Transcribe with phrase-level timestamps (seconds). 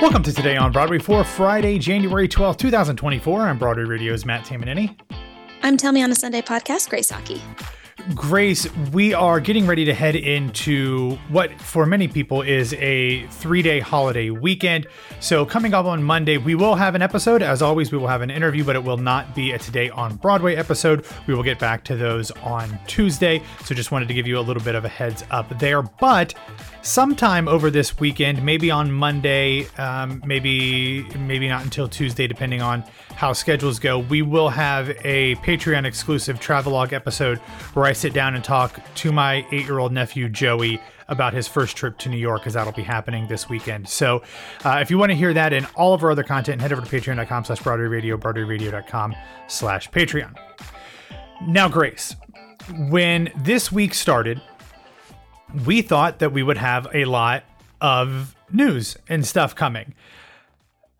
[0.00, 3.40] Welcome to Today on Broadway for Friday, January 12th, 2024.
[3.40, 4.96] I'm Broadway Radio's Matt Tamanini.
[5.64, 7.42] I'm Tell Me on a Sunday podcast, Grace Aki.
[8.14, 13.60] Grace, we are getting ready to head into what for many people is a three
[13.60, 14.86] day holiday weekend.
[15.18, 17.42] So, coming up on Monday, we will have an episode.
[17.42, 20.14] As always, we will have an interview, but it will not be a Today on
[20.14, 21.04] Broadway episode.
[21.26, 23.42] We will get back to those on Tuesday.
[23.64, 25.82] So, just wanted to give you a little bit of a heads up there.
[25.82, 26.34] But
[26.82, 32.84] sometime over this weekend, maybe on Monday, um, maybe maybe not until Tuesday, depending on
[33.14, 37.38] how schedules go, we will have a Patreon exclusive travelogue episode
[37.74, 41.48] where I sit down and talk to my eight year old nephew Joey about his
[41.48, 43.88] first trip to New York, because that'll be happening this weekend.
[43.88, 44.22] So
[44.64, 46.82] uh, if you want to hear that and all of our other content, head over
[46.82, 50.36] to patreon.com slash Broadway Radio, BroadwayRadio.com slash Patreon.
[51.46, 52.14] Now, Grace,
[52.90, 54.40] when this week started,
[55.66, 57.44] we thought that we would have a lot
[57.80, 59.94] of news and stuff coming.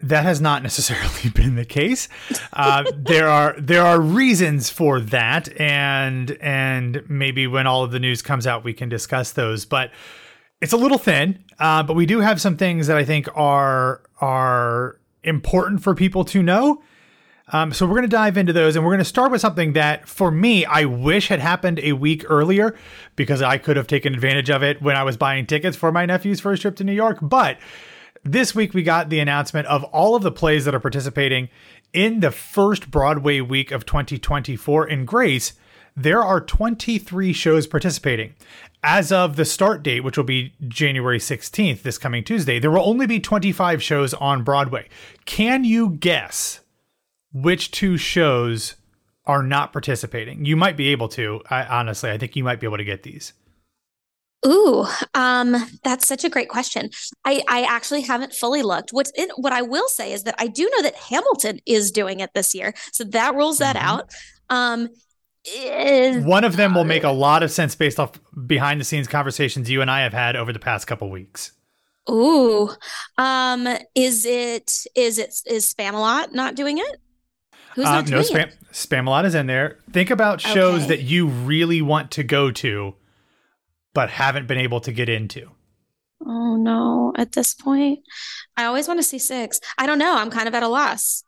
[0.01, 2.09] That has not necessarily been the case.
[2.53, 7.98] Uh, there are there are reasons for that, and and maybe when all of the
[7.98, 9.64] news comes out, we can discuss those.
[9.64, 9.91] But
[10.61, 11.45] it's a little thin.
[11.58, 16.25] Uh, but we do have some things that I think are are important for people
[16.27, 16.83] to know.
[17.51, 19.73] Um, so we're going to dive into those, and we're going to start with something
[19.73, 22.77] that, for me, I wish had happened a week earlier
[23.17, 26.05] because I could have taken advantage of it when I was buying tickets for my
[26.05, 27.19] nephew's first trip to New York.
[27.23, 27.59] But
[28.23, 31.49] this week we got the announcement of all of the plays that are participating
[31.93, 35.55] in the first Broadway week of 2024 in Grace.
[35.97, 38.35] There are 23 shows participating.
[38.85, 42.89] As of the start date, which will be January 16th, this coming Tuesday, there will
[42.89, 44.89] only be 25 shows on Broadway.
[45.25, 46.61] Can you guess
[47.33, 48.77] which two shows
[49.27, 50.45] are not participating?
[50.45, 51.43] You might be able to.
[51.51, 53.33] I, honestly, I think you might be able to get these.
[54.47, 56.91] Ooh, um, that's such a great question.
[57.25, 58.93] I, I actually haven't fully looked.
[58.93, 62.20] What's in what I will say is that I do know that Hamilton is doing
[62.20, 63.87] it this year, so that rules that mm-hmm.
[63.87, 64.13] out.
[64.48, 64.89] Um,
[65.45, 68.13] is, one of them will make a lot of sense based off
[68.47, 71.52] behind the scenes conversations you and I have had over the past couple weeks.
[72.11, 72.70] Ooh,
[73.17, 77.01] um, is it is it is Spamalot not doing it?
[77.78, 78.56] Who's uh, not no, doing spam, it?
[78.72, 79.78] Spamalot is in there.
[79.92, 80.96] Think about shows okay.
[80.96, 82.94] that you really want to go to
[83.98, 85.50] but haven't been able to get into?
[86.24, 88.00] Oh no, at this point,
[88.56, 89.61] I always want to see six.
[89.77, 90.16] I don't know.
[90.16, 91.24] I'm kind of at a loss.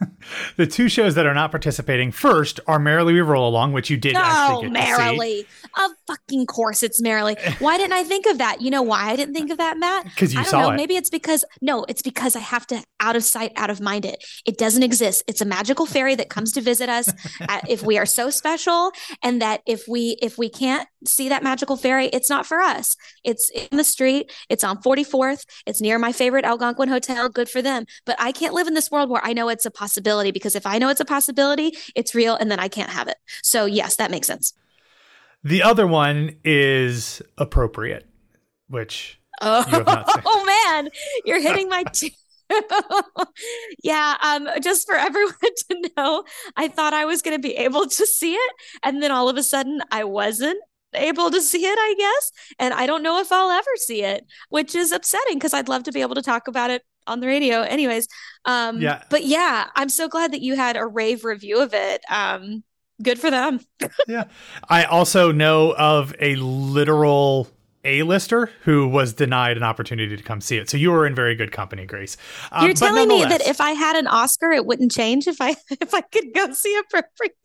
[0.56, 3.96] the two shows that are not participating first are Merrily We Roll Along, which you
[3.96, 5.46] did oh, actually Merrily.
[5.78, 7.36] Of fucking course it's Merrily.
[7.58, 8.60] Why didn't I think of that?
[8.60, 10.04] You know why I didn't think of that, Matt?
[10.04, 10.70] Because you I don't saw know.
[10.70, 10.76] it.
[10.76, 14.04] Maybe it's because no, it's because I have to out of sight, out of mind
[14.04, 14.24] it.
[14.46, 15.22] It doesn't exist.
[15.28, 17.08] It's a magical fairy that comes to visit us
[17.40, 18.92] uh, if we are so special,
[19.22, 22.96] and that if we if we can't see that magical fairy, it's not for us.
[23.22, 24.32] It's in the street.
[24.48, 25.44] It's on 44th.
[25.66, 27.28] It's near my favorite Algonquin hotel.
[27.28, 27.86] Good for them.
[28.06, 30.66] But I can't live in this world where I know it's a possibility because if
[30.66, 33.16] I know it's a possibility, it's real, and then I can't have it.
[33.42, 34.54] So yes, that makes sense.
[35.44, 38.08] The other one is appropriate,
[38.68, 39.64] which oh,
[40.26, 40.90] oh man,
[41.24, 41.84] you're hitting my.
[41.92, 42.16] T-
[43.82, 46.24] yeah, um, just for everyone to know,
[46.56, 49.36] I thought I was going to be able to see it, and then all of
[49.36, 50.58] a sudden, I wasn't
[50.94, 52.32] able to see it, I guess.
[52.58, 55.82] And I don't know if I'll ever see it, which is upsetting because I'd love
[55.84, 57.60] to be able to talk about it on the radio.
[57.60, 58.08] Anyways,
[58.44, 59.02] um, yeah.
[59.10, 62.02] But yeah, I'm so glad that you had a rave review of it.
[62.10, 62.64] Um,
[63.02, 63.60] good for them.
[64.08, 64.24] yeah.
[64.68, 67.48] I also know of a literal
[67.84, 70.68] a-lister who was denied an opportunity to come see it.
[70.68, 72.16] So you were in very good company, Grace.
[72.52, 75.56] Um, You're telling me that if I had an Oscar, it wouldn't change if I
[75.70, 77.36] if I could go see appropriate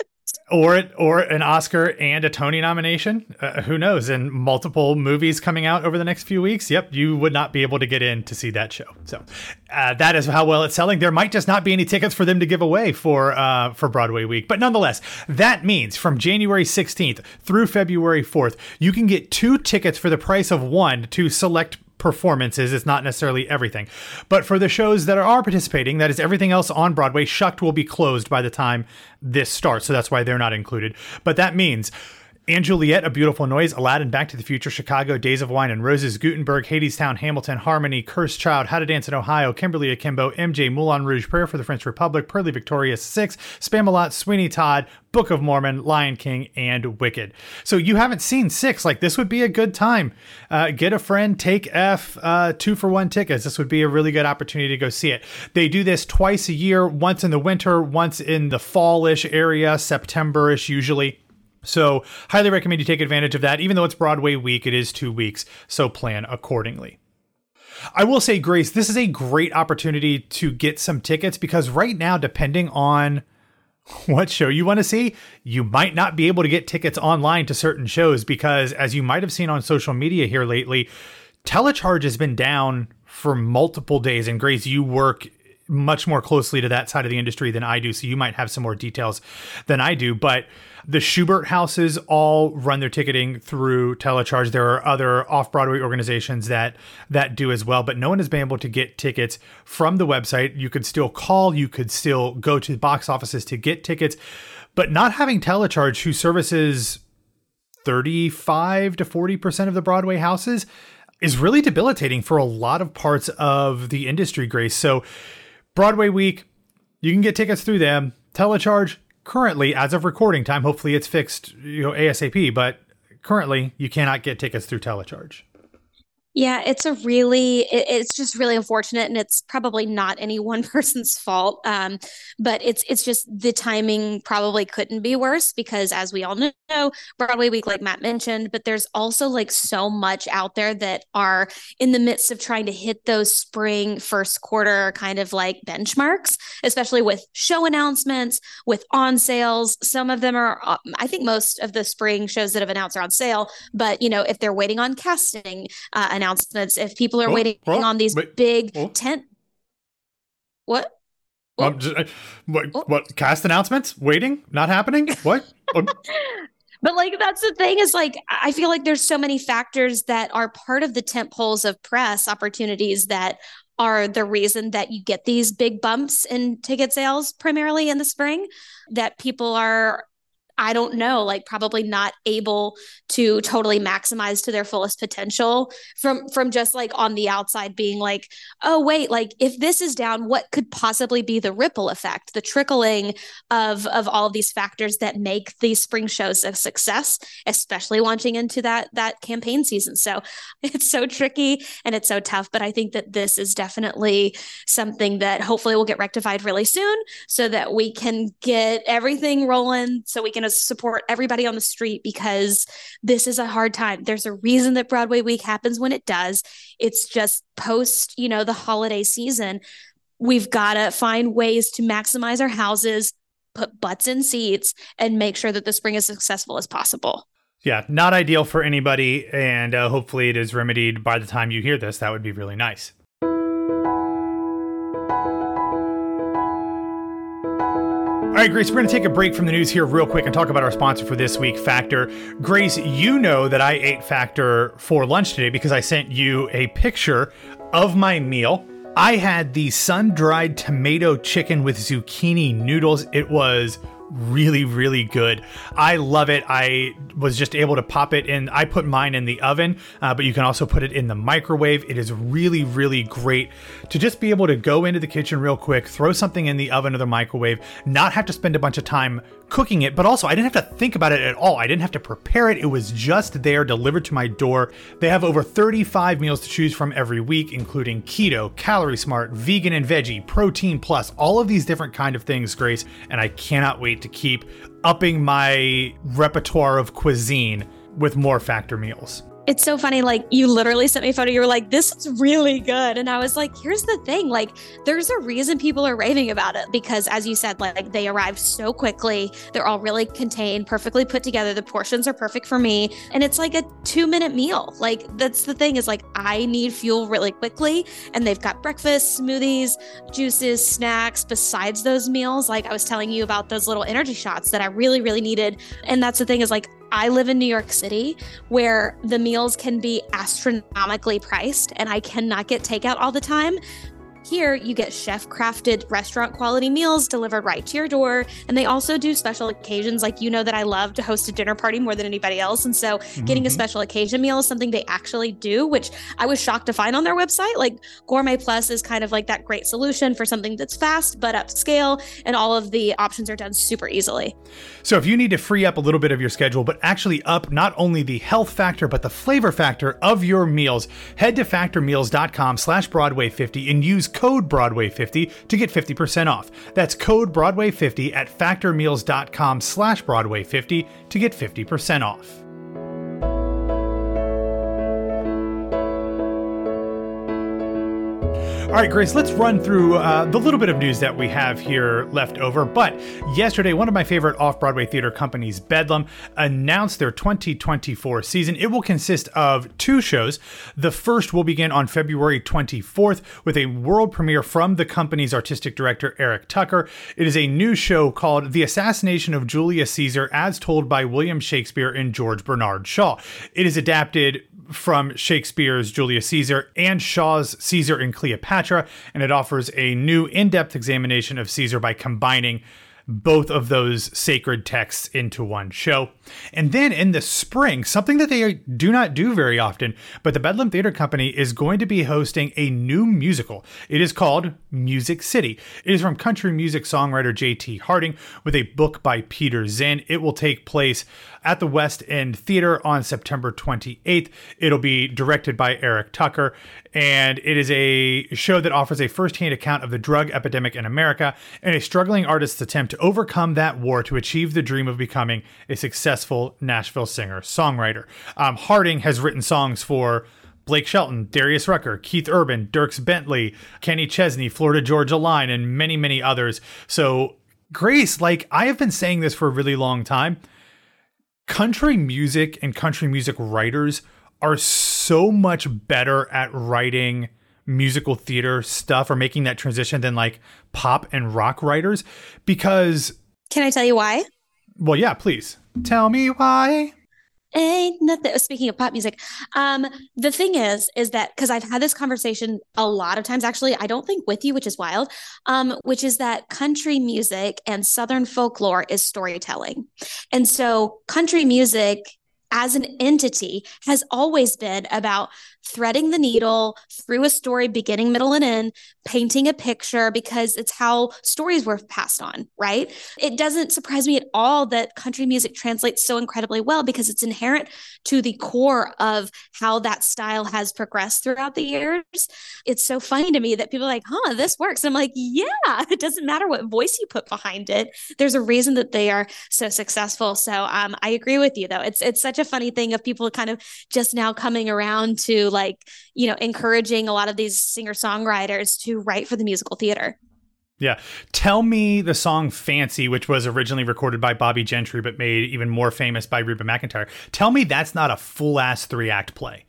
[0.52, 3.26] or or an Oscar and a Tony nomination.
[3.42, 4.10] Uh, who knows?
[4.10, 6.70] And multiple movies coming out over the next few weeks.
[6.70, 8.86] Yep, you would not be able to get in to see that show.
[9.06, 9.24] So
[9.72, 11.00] uh, that is how well it's selling.
[11.00, 13.90] There might just not be any tickets for them to give away for uh, for
[13.90, 19.32] Broadway week, but nonetheless, that means from January 16th through February 4th, you can get
[19.32, 22.74] two tickets for the price of one to select performances.
[22.74, 23.88] It's not necessarily everything.
[24.30, 27.72] But for the shows that are participating, that is everything else on Broadway, Shucked will
[27.72, 28.86] be closed by the time
[29.22, 29.86] this starts.
[29.86, 30.96] So that's why they're not included.
[31.24, 35.42] But that means & Juliet, A Beautiful Noise, Aladdin, Back to the Future, Chicago, Days
[35.42, 39.54] of Wine and Roses, Gutenberg, Hadestown, Hamilton, Harmony, Cursed Child, How to Dance in Ohio,
[39.54, 44.50] Kimberly Akimbo, MJ, Moulin Rouge, Prayer for the French Republic, Purlie Victorious, Six, Spamalot, Sweeney
[44.50, 47.34] Todd, Book of Mormon, Lion King, and Wicked.
[47.64, 50.12] So you haven't seen Six, like this would be a good time.
[50.50, 53.46] Uh, get a friend, take F, uh, two for one tickets.
[53.46, 55.24] This would be a really good opportunity to go see it.
[55.54, 59.80] They do this twice a year, once in the winter, once in the fallish area,
[59.80, 61.23] September-ish usually.
[61.64, 63.60] So, highly recommend you take advantage of that.
[63.60, 67.00] Even though it's Broadway week, it is two weeks, so plan accordingly.
[67.94, 71.98] I will say, Grace, this is a great opportunity to get some tickets because right
[71.98, 73.24] now, depending on
[74.06, 77.46] what show you want to see, you might not be able to get tickets online
[77.48, 80.90] to certain shows because, as you might have seen on social media here lately,
[81.46, 84.28] telecharge has been down for multiple days.
[84.28, 85.28] And Grace, you work
[85.68, 88.36] much more closely to that side of the industry than I do, so you might
[88.36, 89.22] have some more details
[89.68, 90.16] than I do.
[90.16, 90.46] But
[90.86, 94.52] the Shubert houses all run their ticketing through Telecharge.
[94.52, 96.76] There are other off Broadway organizations that
[97.10, 100.08] that do as well, but no one has been able to get tickets from the
[100.08, 100.58] website.
[100.58, 104.18] You could still call, you could still go to box offices to get tickets,
[104.76, 107.00] but not having Telecharge, who services
[107.86, 110.66] 35 to 40% of the Broadway houses,
[111.22, 114.76] is really debilitating for a lot of parts of the industry, Grace.
[114.76, 115.04] So,
[115.76, 116.44] Broadway Week,
[117.02, 118.14] you can get tickets through them.
[118.34, 122.80] Telecharge, currently, as of recording time, hopefully it's fixed, you know, ASAP, but
[123.22, 125.42] currently you cannot get tickets through Telecharge.
[126.34, 130.64] Yeah, it's a really, it, it's just really unfortunate, and it's probably not any one
[130.64, 131.62] person's fault.
[131.66, 132.00] Um,
[132.40, 136.92] but it's it's just the timing probably couldn't be worse because, as we all know,
[137.18, 141.48] Broadway Week, like Matt mentioned, but there's also like so much out there that are
[141.80, 146.38] in the midst of trying to hit those spring first quarter kind of like benchmarks,
[146.64, 149.78] especially with show announcements, with on sales.
[149.84, 152.98] Some of them are, uh, I think, most of the spring shows that have announced
[152.98, 153.50] are on sale.
[153.74, 157.34] But you know, if they're waiting on casting uh, and announcements if people are oh,
[157.34, 158.88] waiting oh, on these wait, big oh.
[158.90, 159.24] tent
[160.66, 160.92] what?
[161.60, 162.06] Um, just, uh,
[162.46, 163.16] what, what?
[163.16, 163.98] cast announcements?
[163.98, 164.44] Waiting?
[164.52, 165.10] Not happening?
[165.24, 165.46] What?
[165.76, 165.86] Oh.
[166.82, 170.30] but like that's the thing is like i feel like there's so many factors that
[170.34, 173.38] are part of the tent poles of press opportunities that
[173.80, 178.06] are the reason that you get these big bumps in ticket sales primarily in the
[178.06, 178.46] spring
[178.92, 180.04] that people are
[180.58, 182.76] I don't know, like probably not able
[183.10, 187.98] to totally maximize to their fullest potential from from just like on the outside being
[187.98, 188.30] like,
[188.64, 192.42] oh wait, like if this is down, what could possibly be the ripple effect, the
[192.42, 193.16] trickling
[193.50, 197.18] of of all of these factors that make these spring shows a success,
[197.48, 199.96] especially launching into that that campaign season.
[199.96, 200.22] So
[200.62, 204.36] it's so tricky and it's so tough, but I think that this is definitely
[204.68, 206.96] something that hopefully will get rectified really soon
[207.28, 211.62] so that we can get everything rolling so we can to support everybody on the
[211.62, 212.66] street because
[213.02, 214.04] this is a hard time.
[214.04, 216.44] There's a reason that Broadway week happens when it does.
[216.80, 219.62] It's just post, you know, the holiday season.
[220.20, 223.14] We've got to find ways to maximize our houses,
[223.56, 227.28] put butts in seats, and make sure that the spring is successful as possible.
[227.62, 229.28] Yeah, not ideal for anybody.
[229.32, 232.00] And uh, hopefully it is remedied by the time you hear this.
[232.00, 232.94] That would be really nice.
[238.44, 240.34] Right, Grace, we're going to take a break from the news here real quick and
[240.34, 242.12] talk about our sponsor for this week, Factor.
[242.42, 246.68] Grace, you know that I ate Factor for lunch today because I sent you a
[246.68, 247.32] picture
[247.72, 248.68] of my meal.
[248.98, 253.06] I had the sun dried tomato chicken with zucchini noodles.
[253.14, 255.44] It was really, really good.
[255.76, 256.44] I love it.
[256.48, 258.50] I was just able to pop it in.
[258.50, 261.16] I put mine in the oven, uh, but you can also put it in the
[261.16, 261.86] microwave.
[261.90, 263.50] It is really, really great
[263.90, 266.72] to just be able to go into the kitchen real quick, throw something in the
[266.72, 269.22] oven or the microwave, not have to spend a bunch of time
[269.54, 271.58] cooking it, but also I didn't have to think about it at all.
[271.58, 272.58] I didn't have to prepare it.
[272.58, 274.74] It was just there delivered to my door.
[275.00, 279.74] They have over 35 meals to choose from every week, including keto, calorie smart, vegan
[279.74, 283.80] and veggie, protein plus, all of these different kind of things, Grace, and I cannot
[283.80, 284.44] wait to keep
[284.84, 290.02] upping my repertoire of cuisine with more factor meals it's so funny.
[290.02, 291.32] Like you literally sent me a photo.
[291.32, 294.30] You were like, "This is really good," and I was like, "Here's the thing.
[294.30, 294.52] Like,
[294.86, 298.40] there's a reason people are raving about it because, as you said, like they arrive
[298.40, 299.32] so quickly.
[299.52, 301.54] They're all really contained, perfectly put together.
[301.54, 304.74] The portions are perfect for me, and it's like a two minute meal.
[304.80, 309.20] Like that's the thing is like I need fuel really quickly, and they've got breakfast,
[309.20, 309.72] smoothies,
[310.12, 311.26] juices, snacks.
[311.26, 314.68] Besides those meals, like I was telling you about those little energy shots that I
[314.68, 318.16] really, really needed, and that's the thing is like I live in New York City
[318.50, 323.58] where the meals can be astronomically priced and I cannot get takeout all the time.
[324.34, 328.26] Here, you get chef crafted restaurant quality meals delivered right to your door.
[328.48, 330.02] And they also do special occasions.
[330.02, 332.66] Like, you know, that I love to host a dinner party more than anybody else.
[332.66, 333.26] And so, mm-hmm.
[333.26, 333.54] getting a mm-hmm.
[333.54, 337.04] special occasion meal is something they actually do, which I was shocked to find on
[337.04, 337.56] their website.
[337.58, 341.36] Like, Gourmet Plus is kind of like that great solution for something that's fast but
[341.36, 342.02] upscale.
[342.26, 344.36] And all of the options are done super easily.
[344.82, 347.22] So, if you need to free up a little bit of your schedule, but actually
[347.22, 350.88] up not only the health factor, but the flavor factor of your meals,
[351.18, 356.50] head to factormeals.com slash Broadway 50 and use code Broadway50 to get 50% off.
[356.74, 362.44] That's code Broadway50 at factormeals.com slash Broadway50 to get 50% off.
[368.74, 371.60] All right, Grace, let's run through uh, the little bit of news that we have
[371.60, 372.66] here left over.
[372.66, 373.00] But
[373.38, 378.56] yesterday, one of my favorite off Broadway theater companies, Bedlam, announced their 2024 season.
[378.56, 380.40] It will consist of two shows.
[380.76, 385.76] The first will begin on February 24th with a world premiere from the company's artistic
[385.76, 386.90] director, Eric Tucker.
[387.16, 391.40] It is a new show called The Assassination of Julius Caesar, as told by William
[391.40, 393.20] Shakespeare and George Bernard Shaw.
[393.54, 394.42] It is adapted
[394.74, 400.50] from Shakespeare's Julius Caesar and Shaw's Caesar and Cleopatra, and it offers a new in
[400.50, 402.62] depth examination of Caesar by combining
[403.08, 406.10] both of those sacred texts into one show.
[406.54, 410.40] And then in the spring, something that they do not do very often, but the
[410.40, 413.66] Bedlam Theater Company is going to be hosting a new musical.
[413.90, 415.60] It is called Music City.
[415.84, 417.78] It is from country music songwriter J.T.
[417.80, 420.04] Harding with a book by Peter Zinn.
[420.08, 421.06] It will take place
[421.44, 424.30] at the West End Theater on September 28th.
[424.58, 426.54] It'll be directed by Eric Tucker,
[426.94, 430.86] and it is a show that offers a firsthand account of the drug epidemic in
[430.86, 434.98] America and a struggling artist's attempt to overcome that war to achieve the dream of
[434.98, 438.06] becoming a successful Nashville singer songwriter.
[438.38, 440.26] Um, Harding has written songs for
[440.66, 445.98] Blake Shelton, Darius Rucker, Keith Urban, Dierks Bentley, Kenny Chesney, Florida Georgia Line, and many,
[445.98, 446.62] many others.
[446.88, 447.36] So,
[447.74, 450.38] Grace, like I have been saying this for a really long time
[451.48, 454.02] country music and country music writers
[454.42, 457.30] are so much better at writing
[457.66, 460.40] musical theater stuff or making that transition than like
[460.74, 462.04] pop and rock writers
[462.46, 463.14] because
[463.50, 464.24] Can I tell you why?
[464.78, 465.58] Well, yeah, please.
[465.84, 466.94] Tell me why
[467.56, 468.38] ain't nothing.
[468.38, 469.20] Speaking of pop music,
[469.56, 473.44] um, the thing is, is that because I've had this conversation a lot of times,
[473.44, 475.12] actually, I don't think with you, which is wild,
[475.46, 479.88] um, which is that country music and Southern folklore is storytelling.
[480.32, 482.04] And so country music
[482.54, 485.30] as an entity has always been about
[485.66, 488.74] threading the needle through a story, beginning, middle, and end,
[489.06, 492.92] painting a picture because it's how stories were passed on, right?
[493.20, 497.24] It doesn't surprise me at all that country music translates so incredibly well because it's
[497.24, 497.70] inherent
[498.06, 502.04] to the core of how that style has progressed throughout the years.
[502.66, 504.84] It's so funny to me that people are like, huh, this works.
[504.84, 505.46] And I'm like, yeah,
[505.92, 507.90] it doesn't matter what voice you put behind it.
[508.18, 510.36] There's a reason that they are so successful.
[510.36, 511.82] So um, I agree with you though.
[511.82, 515.50] It's it's such a funny thing of people kind of just now coming around to
[515.54, 515.78] like,
[516.14, 520.20] you know, encouraging a lot of these singer songwriters to write for the musical theater.
[520.80, 521.00] Yeah.
[521.32, 525.70] Tell me the song Fancy, which was originally recorded by Bobbie Gentry, but made even
[525.70, 527.08] more famous by Reba McEntire.
[527.32, 529.66] Tell me that's not a full ass three act play.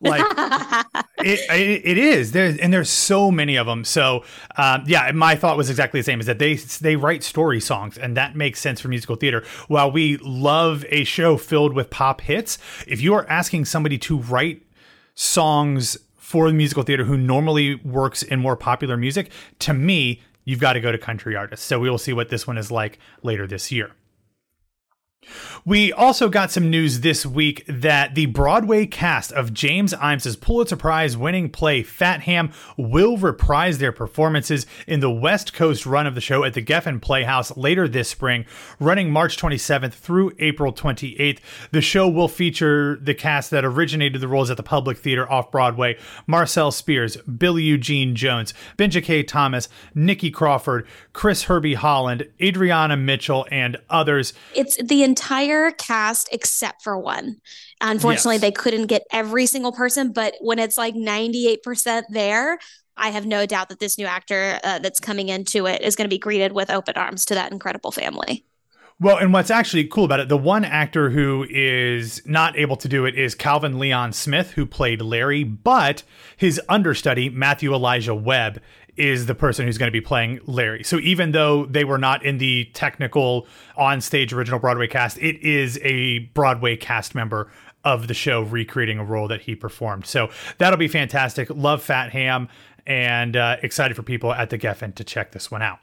[0.00, 0.24] Like
[1.18, 3.84] it, it, it is there, and there's so many of them.
[3.84, 4.24] So
[4.56, 7.96] um, yeah, my thought was exactly the same: is that they they write story songs,
[7.96, 9.44] and that makes sense for musical theater.
[9.68, 14.18] While we love a show filled with pop hits, if you are asking somebody to
[14.18, 14.65] write
[15.16, 20.60] songs for the musical theater who normally works in more popular music, to me, you've
[20.60, 21.66] got to go to country artists.
[21.66, 23.92] So we will see what this one is like later this year.
[25.64, 30.76] We also got some news this week that the Broadway cast of James Ijames's Pulitzer
[30.76, 36.14] Prize winning play Fat Ham will reprise their performances in the West Coast run of
[36.14, 38.44] the show at the Geffen Playhouse later this spring,
[38.78, 41.40] running March 27th through April 28th.
[41.72, 45.50] The show will feature the cast that originated the roles at the Public Theater off
[45.50, 49.22] Broadway Marcel Spears, Billy Eugene Jones, Benja K.
[49.22, 54.32] Thomas, Nikki Crawford, Chris Herbie Holland, Adrianna Mitchell, and others.
[54.54, 57.36] It's the entire cast except for one.
[57.80, 58.42] Unfortunately, yes.
[58.42, 62.58] they couldn't get every single person, but when it's like 98% there,
[62.98, 66.04] I have no doubt that this new actor uh, that's coming into it is going
[66.04, 68.44] to be greeted with open arms to that incredible family.
[68.98, 72.88] Well, and what's actually cool about it, the one actor who is not able to
[72.88, 76.02] do it is Calvin Leon Smith, who played Larry, but
[76.38, 78.60] his understudy, Matthew Elijah Webb,
[78.96, 80.82] is the person who's going to be playing Larry.
[80.84, 85.78] So even though they were not in the technical on-stage original Broadway cast, it is
[85.82, 87.50] a Broadway cast member
[87.84, 90.06] of the show recreating a role that he performed.
[90.06, 91.48] So that'll be fantastic.
[91.50, 92.48] Love Fat Ham
[92.86, 95.78] and uh, excited for people at the Geffen to check this one out.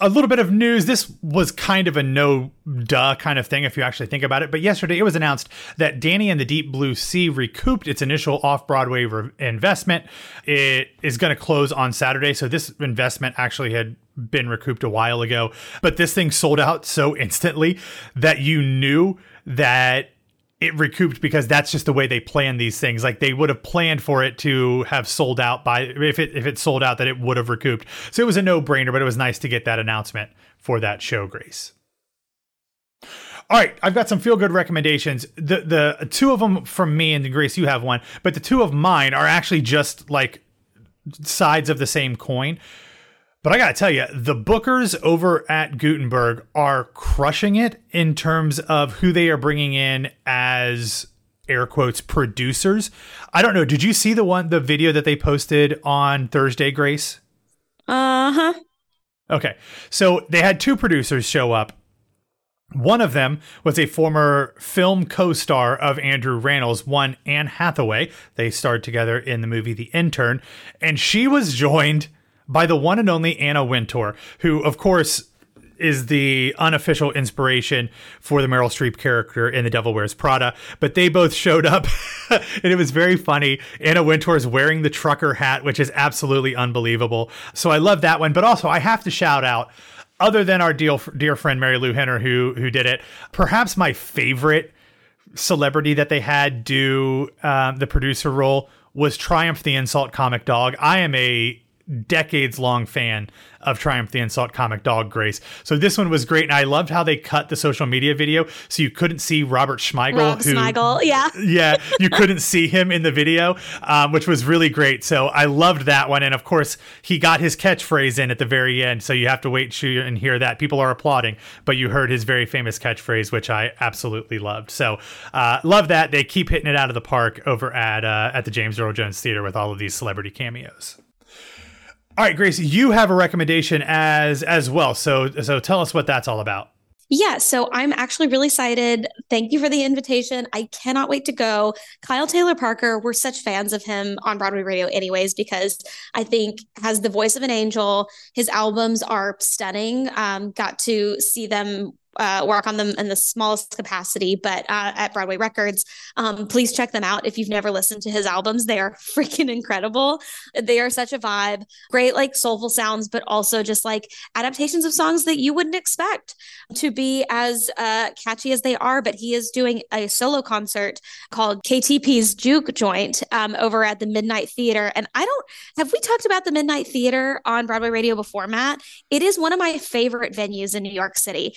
[0.00, 0.84] A little bit of news.
[0.84, 2.50] This was kind of a no
[2.84, 4.50] duh kind of thing if you actually think about it.
[4.50, 5.48] But yesterday it was announced
[5.78, 10.04] that Danny and the Deep Blue Sea recouped its initial off Broadway re- investment.
[10.44, 12.34] It is going to close on Saturday.
[12.34, 15.52] So this investment actually had been recouped a while ago.
[15.80, 17.78] But this thing sold out so instantly
[18.14, 20.10] that you knew that
[20.60, 23.04] it recouped because that's just the way they plan these things.
[23.04, 26.46] Like they would have planned for it to have sold out by if it if
[26.46, 27.86] it sold out that it would have recouped.
[28.10, 30.80] So it was a no brainer, but it was nice to get that announcement for
[30.80, 31.72] that show, Grace.
[33.48, 35.26] All right, I've got some feel good recommendations.
[35.36, 35.60] The
[36.00, 38.72] the two of them from me and Grace, you have one, but the two of
[38.72, 40.42] mine are actually just like
[41.22, 42.58] sides of the same coin.
[43.42, 48.14] But I got to tell you, the bookers over at Gutenberg are crushing it in
[48.14, 51.06] terms of who they are bringing in as
[51.48, 52.90] air quotes producers.
[53.32, 53.64] I don't know.
[53.64, 57.20] Did you see the one, the video that they posted on Thursday, Grace?
[57.86, 58.54] Uh huh.
[59.30, 59.56] Okay.
[59.90, 61.72] So they had two producers show up.
[62.72, 68.10] One of them was a former film co star of Andrew Rannells, one Anne Hathaway.
[68.34, 70.42] They starred together in the movie The Intern.
[70.80, 72.08] And she was joined
[72.48, 75.24] by the one and only Anna Wintour, who, of course,
[75.78, 80.54] is the unofficial inspiration for the Meryl Streep character in The Devil Wears Prada.
[80.80, 81.86] But they both showed up,
[82.30, 83.60] and it was very funny.
[83.80, 87.30] Anna Wintour is wearing the trucker hat, which is absolutely unbelievable.
[87.54, 88.32] So I love that one.
[88.32, 89.70] But also, I have to shout out.
[90.18, 94.72] Other than our dear, dear friend Marilu Henner, who who did it, perhaps my favorite
[95.34, 100.74] celebrity that they had do um, the producer role was Triumph the Insult Comic Dog.
[100.80, 101.62] I am a
[102.06, 105.40] decades long fan of Triumph the Insult comic dog Grace.
[105.64, 106.44] So this one was great.
[106.44, 109.80] And I loved how they cut the social media video so you couldn't see Robert
[109.80, 110.18] Smigel.
[110.18, 111.28] Rob who, Smigel, yeah.
[111.38, 115.04] yeah, you couldn't see him in the video, um, which was really great.
[115.04, 116.22] So I loved that one.
[116.22, 119.02] And of course, he got his catchphrase in at the very end.
[119.02, 120.58] So you have to wait to and hear that.
[120.58, 124.70] People are applauding, but you heard his very famous catchphrase, which I absolutely loved.
[124.70, 124.98] So
[125.34, 126.10] uh, love that.
[126.10, 128.92] They keep hitting it out of the park over at, uh, at the James Earl
[128.92, 131.00] Jones Theater with all of these celebrity cameos.
[132.18, 134.94] All right, Grace, you have a recommendation as as well.
[134.94, 136.70] So so tell us what that's all about.
[137.08, 139.06] Yeah, so I'm actually really excited.
[139.30, 140.48] Thank you for the invitation.
[140.52, 141.74] I cannot wait to go.
[142.02, 145.78] Kyle Taylor Parker, we're such fans of him on Broadway radio, anyways, because
[146.14, 148.08] I think has the voice of an angel.
[148.34, 150.08] His albums are stunning.
[150.16, 154.92] Um, got to see them uh, work on them in the smallest capacity, but uh,
[154.94, 155.84] at Broadway Records.
[156.16, 158.66] Um, please check them out if you've never listened to his albums.
[158.66, 160.20] They are freaking incredible.
[160.60, 161.64] They are such a vibe.
[161.90, 166.34] Great, like soulful sounds, but also just like adaptations of songs that you wouldn't expect
[166.74, 169.02] to be as uh, catchy as they are.
[169.02, 174.06] But he is doing a solo concert called KTP's Juke Joint um, over at the
[174.06, 174.92] Midnight Theater.
[174.94, 175.46] And I don't
[175.78, 178.80] have we talked about the Midnight Theater on Broadway Radio before, Matt?
[179.10, 181.54] It is one of my favorite venues in New York City.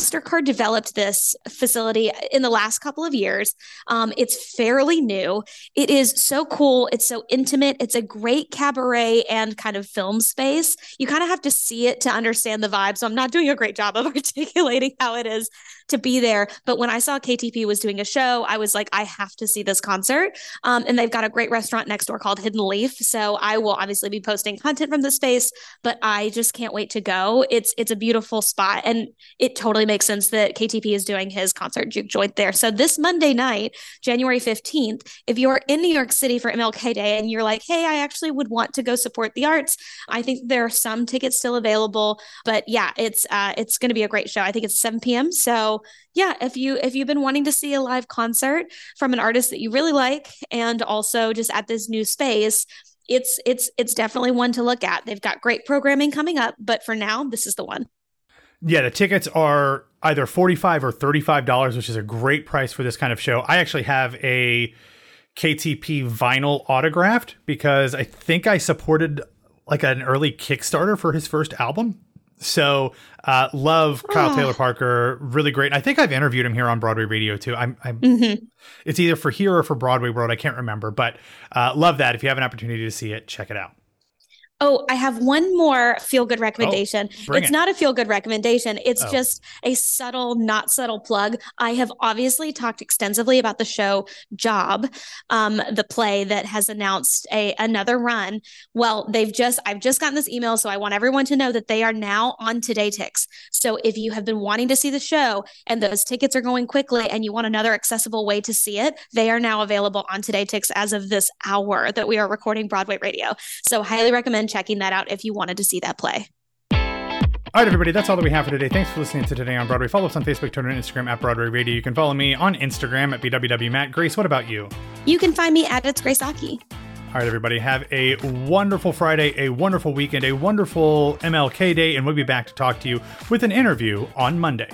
[0.00, 3.54] MasterCard developed this facility in the last couple of years.
[3.88, 5.42] Um, it's fairly new.
[5.74, 6.88] It is so cool.
[6.90, 7.76] It's so intimate.
[7.80, 10.74] It's a great cabaret and kind of film space.
[10.98, 12.96] You kind of have to see it to understand the vibe.
[12.96, 15.50] So I'm not doing a great job of articulating how it is
[15.88, 16.48] to be there.
[16.64, 19.46] But when I saw KTP was doing a show, I was like, I have to
[19.46, 20.32] see this concert.
[20.64, 22.92] Um, and they've got a great restaurant next door called Hidden Leaf.
[22.96, 25.50] So I will obviously be posting content from the space,
[25.82, 27.44] but I just can't wait to go.
[27.50, 29.08] It's it's a beautiful spot, and
[29.38, 32.52] it totally makes sense that KTP is doing his concert juke joint there.
[32.52, 37.18] So this Monday night, January 15th, if you're in New York City for MLK Day
[37.18, 39.76] and you're like, hey, I actually would want to go support the arts,
[40.08, 42.20] I think there are some tickets still available.
[42.44, 44.42] But yeah, it's uh, it's going to be a great show.
[44.42, 45.32] I think it's 7 p.m.
[45.32, 45.82] So
[46.14, 49.50] yeah, if you if you've been wanting to see a live concert from an artist
[49.50, 52.64] that you really like, and also just at this new space,
[53.08, 55.04] it's it's it's definitely one to look at.
[55.04, 57.86] They've got great programming coming up, but for now, this is the one.
[58.62, 62.96] Yeah, the tickets are either 45 or $35, which is a great price for this
[62.96, 63.40] kind of show.
[63.40, 64.74] I actually have a
[65.36, 69.22] KTP vinyl autographed because I think I supported
[69.66, 72.00] like an early Kickstarter for his first album.
[72.42, 72.94] So,
[73.24, 74.36] uh, love Kyle oh.
[74.36, 75.74] Taylor Parker, really great.
[75.74, 77.54] I think I've interviewed him here on Broadway Radio too.
[77.54, 78.44] I'm, I'm mm-hmm.
[78.86, 80.30] it's either for here or for Broadway World.
[80.30, 81.18] I can't remember, but
[81.52, 82.14] uh, love that.
[82.14, 83.72] If you have an opportunity to see it, check it out.
[84.62, 87.08] Oh, I have one more feel good recommendation.
[87.30, 87.52] Oh, it's it.
[87.52, 88.78] not a feel good recommendation.
[88.84, 89.10] It's oh.
[89.10, 91.36] just a subtle, not subtle plug.
[91.58, 94.86] I have obviously talked extensively about the show Job,
[95.30, 98.42] um, the play that has announced a another run.
[98.74, 101.68] Well, they've just I've just gotten this email, so I want everyone to know that
[101.68, 103.28] they are now on TodayTix.
[103.52, 106.66] So if you have been wanting to see the show and those tickets are going
[106.66, 110.20] quickly and you want another accessible way to see it, they are now available on
[110.20, 113.32] TodayTix as of this hour that we are recording Broadway Radio.
[113.66, 116.26] So highly recommend checking that out if you wanted to see that play.
[117.52, 118.68] All right, everybody, that's all that we have for today.
[118.68, 119.88] Thanks for listening to Today on Broadway.
[119.88, 121.74] Follow us on Facebook, Twitter, and Instagram at Broadway Radio.
[121.74, 123.90] You can follow me on Instagram at BWWMatt.
[123.90, 124.68] Grace, what about you?
[125.04, 126.60] You can find me at It's Grace Aki.
[126.70, 128.14] All right, everybody, have a
[128.46, 132.78] wonderful Friday, a wonderful weekend, a wonderful MLK Day, and we'll be back to talk
[132.80, 134.68] to you with an interview on Monday.